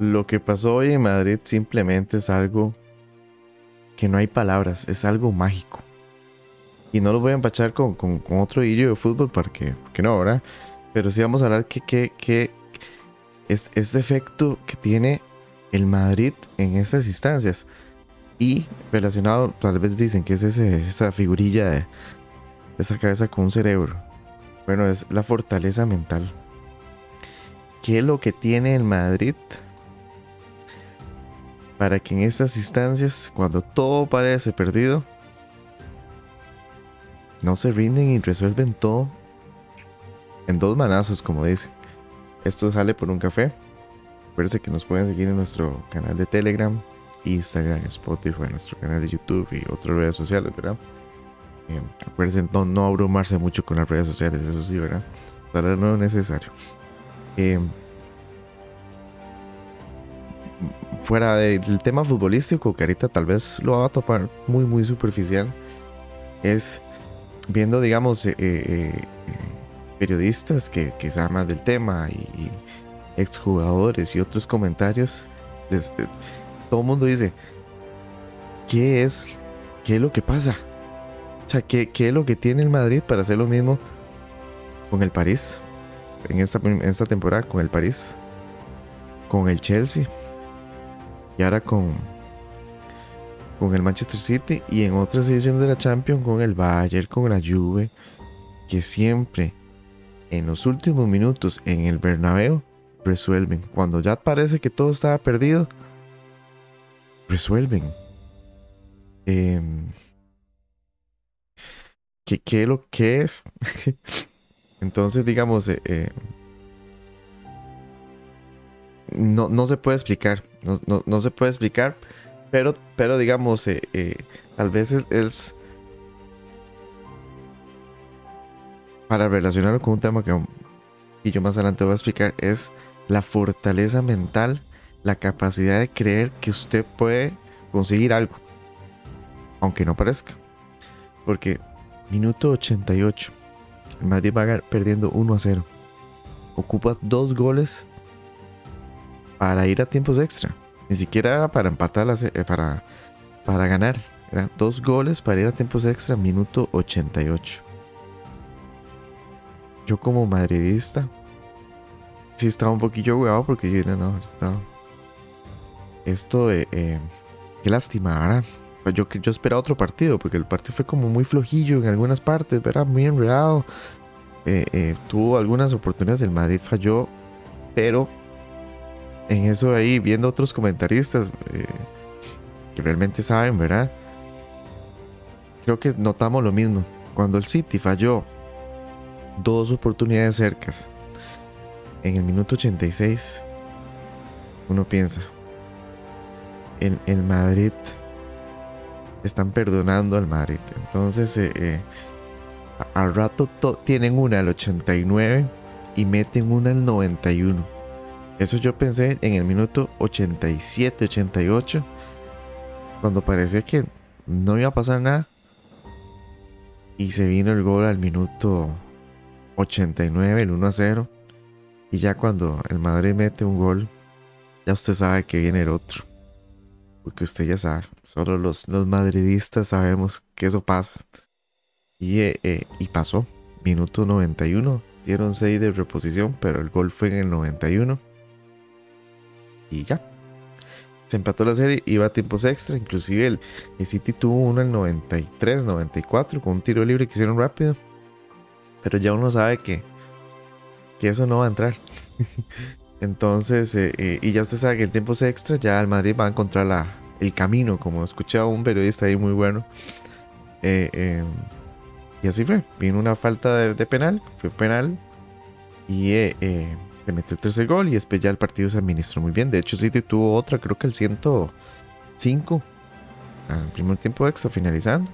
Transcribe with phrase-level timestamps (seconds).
[0.00, 2.72] Lo que pasó hoy en Madrid simplemente es algo
[3.98, 5.80] que no hay palabras, es algo mágico.
[6.90, 7.98] Y no lo voy a empachar con,
[8.30, 10.42] otro vídeo de fútbol porque, porque no, ¿verdad?
[10.94, 11.82] Pero sí vamos a hablar que,
[12.16, 12.50] que,
[13.50, 15.20] es ese efecto que tiene
[15.70, 17.66] el Madrid en estas instancias.
[18.38, 21.84] Y relacionado, tal vez dicen que es esa figurilla de
[22.78, 23.94] esa cabeza con un cerebro.
[24.64, 26.26] Bueno, es la fortaleza mental.
[27.82, 29.34] ¿Qué es lo que tiene el Madrid
[31.80, 35.02] para que en estas instancias, cuando todo parece perdido,
[37.40, 39.08] no se rinden y resuelven todo
[40.46, 41.70] en dos manazos, como dice.
[42.44, 43.50] Esto sale por un café.
[44.30, 46.78] Acuérdense que nos pueden seguir en nuestro canal de Telegram,
[47.24, 50.76] Instagram, Spotify, nuestro canal de YouTube y otras redes sociales, ¿verdad?
[51.70, 55.02] Eh, acuérdense no, abrumarse mucho con las redes sociales, eso sí, ¿verdad?
[55.50, 56.50] Para no es necesario.
[57.38, 57.58] Eh,
[61.10, 65.52] fuera del tema futbolístico, que ahorita tal vez lo va a topar muy, muy superficial,
[66.44, 66.82] es
[67.48, 68.92] viendo, digamos, eh, eh, eh,
[69.98, 72.52] periodistas que, que, saben más del tema y,
[73.16, 75.24] exjugadores y otros comentarios,
[76.70, 77.32] todo el mundo dice,
[78.68, 79.36] ¿qué es,
[79.82, 80.54] ¿qué es lo que pasa?
[81.44, 83.80] O sea, ¿qué, ¿qué, es lo que tiene el Madrid para hacer lo mismo
[84.92, 85.60] con el París?
[86.28, 88.14] En esta, en esta temporada, con el París,
[89.28, 90.06] con el Chelsea
[91.42, 91.92] ahora con,
[93.58, 97.28] con el Manchester City y en otras ediciones de la Champions con el Bayern, con
[97.30, 97.90] la Juve,
[98.68, 99.52] que siempre
[100.30, 102.62] en los últimos minutos en el Bernabéu
[103.04, 103.60] resuelven.
[103.74, 105.68] Cuando ya parece que todo estaba perdido,
[107.28, 107.82] resuelven.
[109.26, 109.86] Em,
[112.24, 113.44] ¿qué, es lo que es?
[114.80, 116.08] Entonces, digamos, eh, eh,
[119.12, 120.42] no, no se puede explicar.
[120.62, 121.96] No, se puede explicar,
[122.50, 124.16] pero, pero digamos, eh, eh,
[124.56, 125.54] tal vez es,
[129.08, 130.38] para relacionarlo con un tema que
[131.24, 132.72] yo más adelante voy a explicar, es
[133.08, 134.60] la fortaleza mental,
[135.02, 137.32] la capacidad de creer que usted puede
[137.72, 138.34] conseguir algo,
[139.60, 140.34] aunque no parezca.
[141.24, 141.58] Porque
[142.10, 143.32] minuto 88,
[144.00, 145.64] el Madrid va perdiendo 1 a 0.
[146.56, 147.86] Ocupa dos goles
[149.40, 150.54] para ir a tiempos extra.
[150.90, 152.84] Ni siquiera era para empatar, eh, para,
[153.46, 153.96] para ganar.
[154.58, 157.62] Dos goles para ir a tiempos extra, minuto 88.
[159.86, 161.08] Yo como madridista,
[162.36, 164.52] sí estaba un poquillo huevado porque yo no, estaba...
[166.04, 166.98] Esto, eh, eh,
[167.62, 168.44] qué lástima, ¿verdad?
[168.82, 172.20] Pues yo, yo esperaba otro partido, porque el partido fue como muy flojillo en algunas
[172.20, 172.84] partes, ¿verdad?
[172.84, 173.64] Muy enredado.
[175.08, 177.08] tuvo algunas oportunidades, el Madrid falló,
[177.74, 178.19] pero
[179.30, 181.64] en eso ahí, viendo otros comentaristas eh,
[182.74, 183.88] que realmente saben, ¿verdad?
[185.64, 186.84] Creo que notamos lo mismo.
[187.14, 188.24] Cuando el City falló
[189.42, 190.88] dos oportunidades cercas
[192.02, 193.44] en el minuto 86,
[194.68, 195.20] uno piensa,
[196.80, 197.72] el, el Madrid
[199.22, 200.58] están perdonando al Madrid.
[200.86, 201.78] Entonces, eh, eh,
[202.94, 203.48] al rato
[203.84, 205.44] tienen una al 89
[205.94, 207.79] y meten una al 91
[208.40, 211.84] eso yo pensé en el minuto 87, 88,
[213.02, 213.84] cuando parecía que
[214.24, 215.28] no iba a pasar nada.
[216.96, 218.70] Y se vino el gol al minuto
[219.56, 221.08] 89, el 1 a 0.
[221.90, 223.86] Y ya cuando el Madrid mete un gol,
[224.64, 226.02] ya usted sabe que viene el otro.
[227.04, 230.98] Porque usted ya sabe, solo los, los madridistas sabemos que eso pasa.
[231.98, 233.26] Y, eh, eh, y pasó,
[233.66, 234.82] minuto 91.
[235.04, 237.98] Dieron 6 de reposición, pero el gol fue en el 91
[239.70, 240.00] y ya.
[241.10, 242.76] Se empató la serie, iba a tiempos extra.
[242.76, 243.40] Inclusive el,
[243.84, 247.74] City tuvo uno el 93, 94 con un tiro libre que hicieron rápido.
[248.84, 249.82] Pero ya uno sabe que,
[251.00, 251.74] que eso no va a entrar.
[253.00, 256.14] Entonces, eh, eh, y ya usted sabe que el tiempo es extra, ya el Madrid
[256.18, 256.86] va a encontrar la,
[257.18, 259.66] el camino, como escuchaba un periodista ahí muy bueno.
[260.62, 261.24] Eh,
[262.22, 262.62] y así fue.
[262.78, 264.96] Vino una falta de, de penal, fue penal.
[265.88, 266.12] Y
[267.12, 269.50] metió el tercer gol y después ya el partido se administró muy bien.
[269.50, 272.62] De hecho, City tuvo otra, creo que el 105
[273.48, 275.10] al primer tiempo extra finalizando,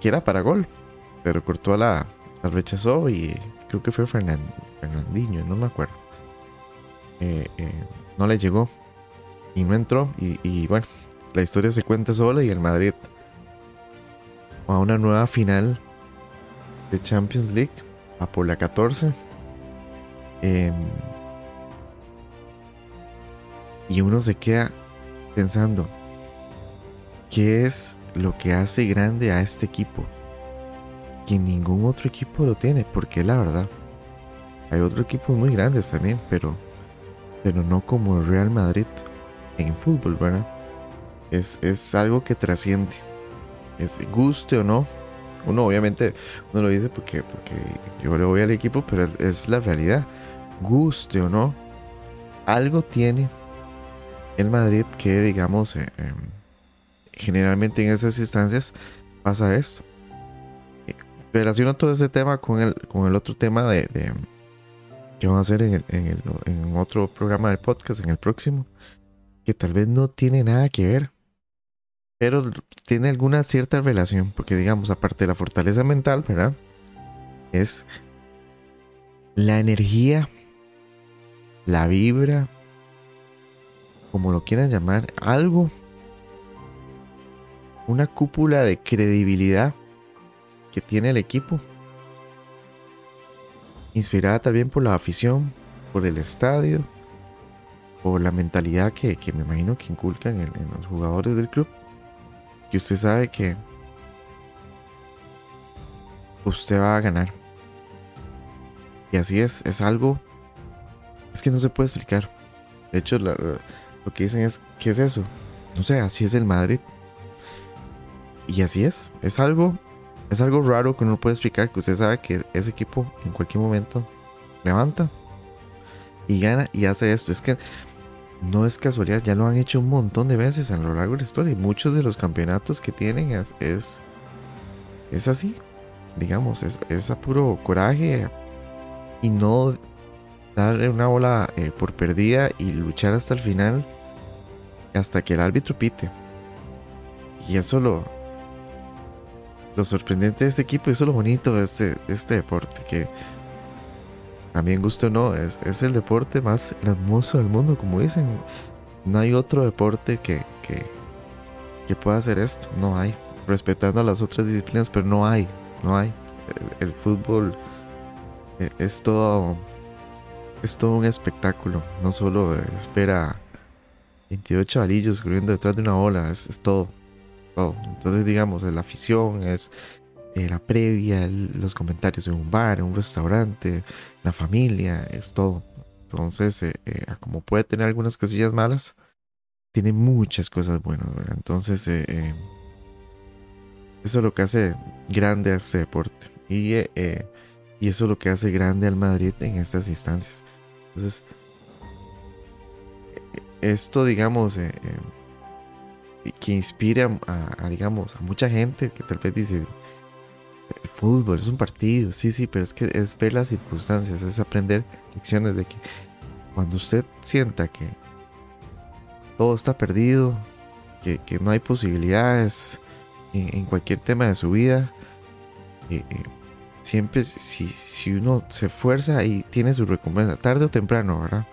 [0.00, 0.66] que era para gol,
[1.22, 2.06] pero cortó la,
[2.42, 3.34] la rechazó y
[3.68, 5.94] creo que fue Fernandinho, no me acuerdo.
[7.20, 7.72] Eh, eh,
[8.18, 8.68] no le llegó
[9.54, 10.12] y no entró.
[10.18, 10.86] Y, y, bueno,
[11.34, 12.94] la historia se cuenta sola y el Madrid
[14.66, 15.78] a una nueva final
[16.90, 17.70] de Champions League
[18.18, 19.12] a por la 14.
[23.90, 24.70] Y uno se queda
[25.34, 25.86] pensando,
[27.28, 30.04] ¿qué es lo que hace grande a este equipo?
[31.26, 33.66] Que ningún otro equipo lo tiene, porque la verdad.
[34.70, 36.54] Hay otros equipos muy grandes también, pero,
[37.42, 38.86] pero no como el Real Madrid
[39.58, 40.46] en fútbol, ¿verdad?
[41.32, 42.94] Es, es algo que trasciende.
[43.80, 44.86] Es guste o no.
[45.46, 46.14] Uno obviamente,
[46.52, 47.54] uno lo dice porque, porque
[48.04, 50.04] yo le voy al equipo, pero es, la realidad.
[50.60, 51.52] Guste o no,
[52.46, 53.28] algo tiene
[54.40, 56.16] el Madrid que, digamos, eh, em,
[57.12, 58.72] generalmente en esas instancias
[59.22, 59.84] pasa esto.
[61.32, 63.88] Relaciono todo ese tema con el, con el otro tema de,
[65.20, 68.66] que vamos a hacer en, en, otro programa del podcast, en el próximo,
[69.44, 71.10] que tal vez no tiene nada que ver,
[72.18, 72.50] pero
[72.84, 76.52] tiene alguna cierta relación, porque digamos, aparte de la fortaleza mental, ¿verdad?
[77.52, 77.86] Es
[79.36, 80.28] la energía,
[81.64, 82.48] la vibra,
[84.10, 85.70] como lo quieran llamar, algo,
[87.86, 89.74] una cúpula de credibilidad
[90.72, 91.60] que tiene el equipo,
[93.94, 95.52] inspirada también por la afición,
[95.92, 96.80] por el estadio,
[98.02, 101.66] por la mentalidad que, me imagino que inculcan en, los jugadores del club,
[102.70, 103.56] que usted sabe que
[106.44, 107.32] usted va a ganar.
[109.12, 110.20] Y así es, es algo,
[111.34, 112.30] es que no se puede explicar.
[112.92, 113.18] De hecho,
[114.04, 115.22] lo que dicen es, ¿qué es eso?
[115.76, 116.80] No sé, así es el Madrid.
[118.46, 119.78] Y así es, es algo,
[120.30, 123.60] es algo raro que uno puede explicar, que usted sabe que ese equipo en cualquier
[123.60, 124.04] momento
[124.64, 125.08] levanta
[126.26, 127.30] y gana y hace esto.
[127.30, 127.56] Es que
[128.42, 131.18] no es casualidad, ya lo han hecho un montón de veces a lo largo de
[131.18, 135.54] la historia muchos de los campeonatos que tienen es, es, así,
[136.16, 138.28] digamos, es, es, a puro coraje
[139.20, 139.76] y no
[140.66, 143.84] darle una bola eh, por perdida y luchar hasta el final,
[144.94, 146.10] hasta que el árbitro pite.
[147.48, 148.04] Y eso lo,
[149.76, 153.08] lo sorprendente de este equipo y eso es lo bonito de este, este deporte, que
[154.52, 158.26] también gusto o no, es, es, el deporte más hermoso del mundo, como dicen.
[159.04, 160.84] No hay otro deporte que, que,
[161.86, 163.14] que pueda hacer esto, no hay.
[163.46, 165.46] Respetando a las otras disciplinas, pero no hay,
[165.82, 166.12] no hay.
[166.80, 167.54] El, fútbol
[168.58, 169.56] eh, es todo,
[170.62, 173.40] es todo un espectáculo, no solo espera
[174.30, 176.88] 28 alillos corriendo detrás de una ola, es, es todo,
[177.54, 177.76] todo.
[177.84, 179.70] Entonces, digamos, la afición, es
[180.36, 183.82] eh, la previa, los comentarios en un bar, en un restaurante,
[184.22, 185.62] la familia, es todo.
[186.02, 188.94] Entonces, eh, eh, como puede tener algunas cosillas malas,
[189.72, 192.34] tiene muchas cosas buenas, Entonces, eso
[194.02, 194.74] es lo que hace
[195.08, 196.28] grande a este deporte.
[196.48, 196.74] Y,
[197.80, 200.44] y eso es lo que hace grande al Madrid en estas instancias.
[200.88, 201.22] Entonces,
[203.62, 204.60] esto, digamos,
[206.38, 211.56] que inspira a, digamos, a mucha gente que tal vez dice, el fútbol es un
[211.56, 214.84] partido, sí, sí, pero es que es ver las circunstancias, es aprender
[215.14, 215.76] lecciones de que
[216.54, 217.88] cuando usted sienta que
[219.38, 220.38] todo está perdido,
[221.02, 222.78] que, no hay posibilidades
[223.32, 224.92] en, cualquier tema de su vida,
[225.88, 226.22] eh, eh,
[226.82, 231.46] siempre si, si uno se esfuerza y tiene su recompensa, tarde o temprano, ¿verdad?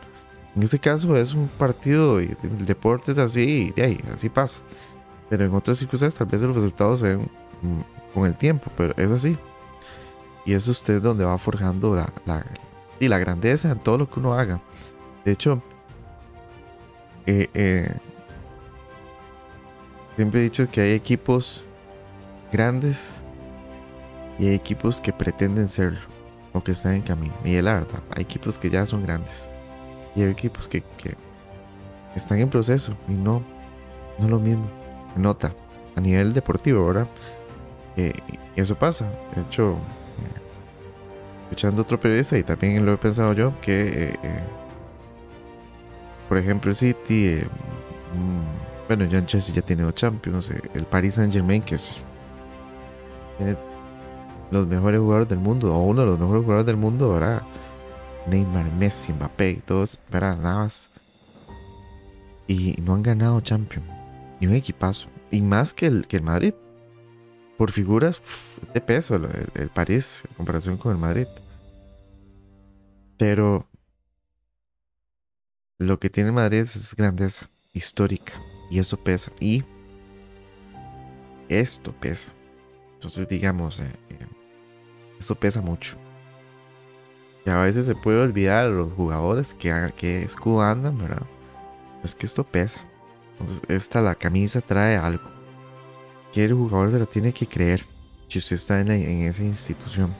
[0.56, 4.30] En este caso es un partido y el deporte es así y de ahí, así
[4.30, 4.60] pasa.
[5.30, 7.30] Pero en otras circunstancias tal vez los resultados se ven
[8.14, 9.38] con el tiempo, pero es así.
[10.46, 12.44] Y es usted donde va forjando la,
[13.00, 14.62] y la grandeza en todo lo que uno haga.
[15.26, 15.62] De hecho,
[17.26, 17.94] eh, eh,
[20.16, 21.66] siempre he dicho que hay equipos
[22.52, 23.24] grandes
[24.38, 26.00] y hay equipos que pretenden serlo
[26.54, 27.34] o que están en camino.
[27.44, 27.86] Y es hay
[28.18, 29.50] equipos que ya son grandes
[30.16, 31.16] y hay equipos que, que
[32.16, 33.42] están en proceso y no,
[34.20, 34.66] no lo mismo.
[35.16, 35.52] Nota
[35.96, 37.08] a nivel deportivo, ¿verdad?
[37.96, 39.06] y eso pasa.
[39.36, 40.42] De hecho, eh,
[41.44, 44.40] escuchando otro periodista, y también lo he pensado yo, que, eh, eh,
[46.30, 47.38] por ejemplo, el City,
[48.14, 52.04] mm, bueno, John Chelsea ya tiene dos Champions, el Paris Saint Germain, que es,
[54.52, 57.44] los mejores jugadores del mundo, o uno de los mejores jugadores del mundo, ¿verdad?
[58.28, 60.38] Neymar, Messi, Mbappé, todos, ¿verdad?
[60.38, 60.90] Nada más.
[62.48, 63.88] Y no han ganado Champions.
[64.40, 65.10] Ni un equipazo.
[65.32, 66.54] Y más que el, que el Madrid
[67.58, 68.22] por figuras
[68.74, 71.28] de peso el, París en comparación con el Madrid.
[73.18, 73.68] Pero
[75.80, 78.34] lo que tiene Madrid es grandeza histórica
[78.70, 79.32] y eso pesa.
[79.40, 79.64] Y
[81.50, 82.32] esto pesa.
[82.94, 83.92] Entonces, digamos, eh,
[85.20, 85.98] esto pesa mucho.
[87.46, 91.26] Y a veces se puede olvidar a los jugadores que, que escudo andan, ¿verdad?
[92.04, 92.84] es que esto pesa.
[93.40, 95.30] Entonces, esta, la camisa trae algo.
[96.34, 97.84] Que el jugador se la tiene que creer.
[98.28, 100.14] Si usted está en, esa institución.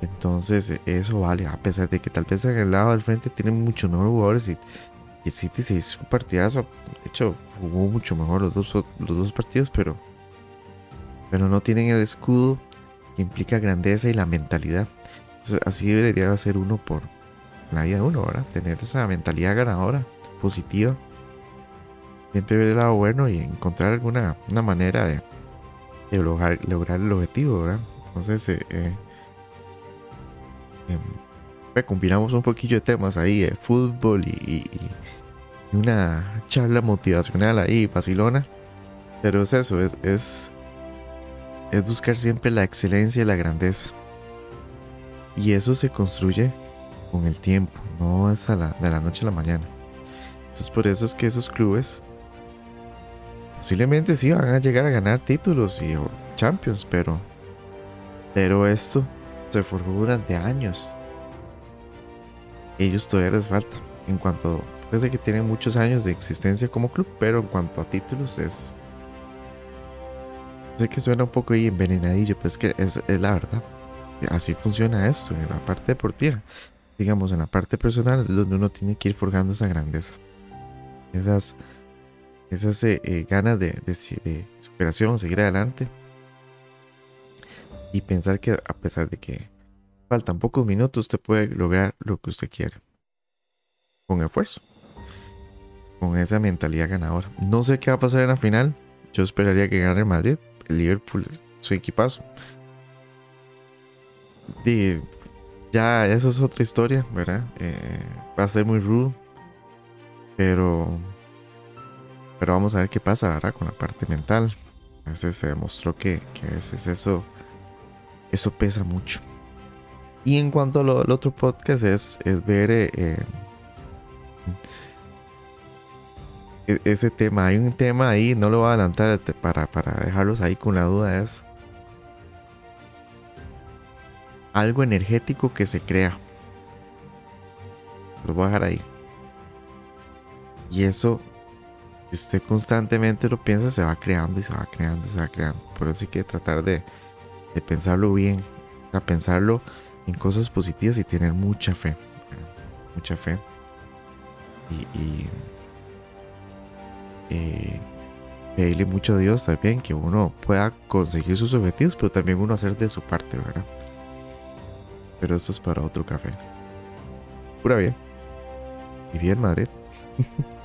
[0.00, 1.46] Entonces, eso vale.
[1.46, 4.48] A pesar de que tal vez en el lado del frente tienen muchos nuevos jugadores.
[4.48, 4.58] Y,
[5.24, 6.66] y City se hizo un partidazo.
[7.02, 9.70] De hecho, jugó mucho mejor los dos, los dos partidos.
[9.70, 9.96] Pero,
[11.30, 12.58] pero no tienen el escudo
[13.16, 14.88] implica grandeza y la mentalidad.
[15.64, 17.02] así debería ser uno por
[17.72, 18.44] la vida de uno, ¿verdad?
[18.52, 20.02] Tener esa mentalidad ganadora,
[20.40, 20.96] positiva
[22.34, 25.22] siempre ver el lado bueno y encontrar alguna una manera de,
[26.18, 27.78] lograr, lograr, el objetivo, ¿verdad?
[28.08, 28.92] Entonces, eh, eh,
[30.88, 34.64] em, combinamos un poquillo de temas ahí, fútbol y,
[35.72, 38.44] una charla motivacional ahí, Barcelona.
[39.22, 40.50] Pero es eso, es, es,
[41.76, 43.90] es buscar siempre la excelencia y la grandeza.
[45.36, 46.50] Y eso se construye
[47.10, 49.64] con el tiempo, no es a la, de la noche a la mañana.
[50.50, 52.02] Entonces por eso es que esos clubes
[53.64, 55.96] Posiblemente sí van a llegar a ganar títulos y
[56.36, 57.18] Champions, pero.
[58.34, 59.02] Pero esto
[59.48, 60.94] se formó durante años.
[62.78, 63.78] Ellos todavía les falta.
[64.06, 64.60] En cuanto.
[64.90, 68.74] Puede que tienen muchos años de existencia como club, pero en cuanto a títulos es.
[70.78, 73.62] Sé que suena un poco ahí envenenadillo, pero es que es, la verdad.
[74.30, 76.40] Así funciona esto en la parte deportiva.
[76.98, 80.16] Digamos, en la parte personal donde uno tiene que ir forjando esa grandeza.
[81.12, 81.56] Esas
[82.54, 85.88] esas eh, eh, ganas de, superación, seguir adelante
[87.92, 89.48] y pensar que a pesar de que
[90.08, 92.76] faltan pocos minutos, usted puede lograr lo que usted quiere
[94.06, 94.60] con esfuerzo,
[95.98, 97.28] con esa mentalidad ganadora.
[97.46, 98.74] No sé qué va a pasar en la final.
[99.12, 100.36] Yo esperaría que gane Madrid,
[100.68, 101.24] Liverpool,
[101.60, 102.24] su equipazo.
[104.64, 104.98] Y
[105.72, 107.44] ya, esa es otra historia, ¿verdad?
[107.58, 107.74] Eh,
[108.38, 109.14] va a ser muy rudo,
[110.36, 110.98] pero
[112.38, 113.54] pero vamos a ver qué pasa, ¿verdad?
[113.54, 114.54] Con la parte mental.
[115.06, 117.24] A veces se demostró que, a veces eso,
[118.32, 119.20] eso pesa mucho.
[120.24, 123.18] Y en cuanto al otro podcast es, es ver eh,
[126.66, 127.46] ese tema.
[127.46, 130.84] Hay un tema ahí, no lo voy a adelantar para, para dejarlos ahí con la
[130.84, 131.22] duda.
[131.22, 131.44] Es
[134.52, 136.16] algo energético que se crea.
[138.26, 138.80] Lo voy a dejar ahí.
[140.70, 141.20] Y eso
[142.14, 145.58] usted constantemente lo piensa, se va creando y se va creando y se va creando.
[145.78, 146.82] Por eso hay que tratar de,
[147.66, 148.42] pensarlo bien,
[148.92, 149.60] a pensarlo
[150.06, 151.96] en cosas positivas y tener mucha fe.
[152.94, 153.38] Mucha fe.
[154.94, 155.26] Y
[157.30, 157.80] eh,
[158.56, 162.76] pedirle mucho a Dios también que uno pueda conseguir sus objetivos, pero también uno hacer
[162.76, 163.64] de su parte, ¿verdad?
[165.20, 166.30] Pero eso es para otro café.
[167.62, 167.94] Pura bien.
[169.12, 169.68] Y bien, Madrid.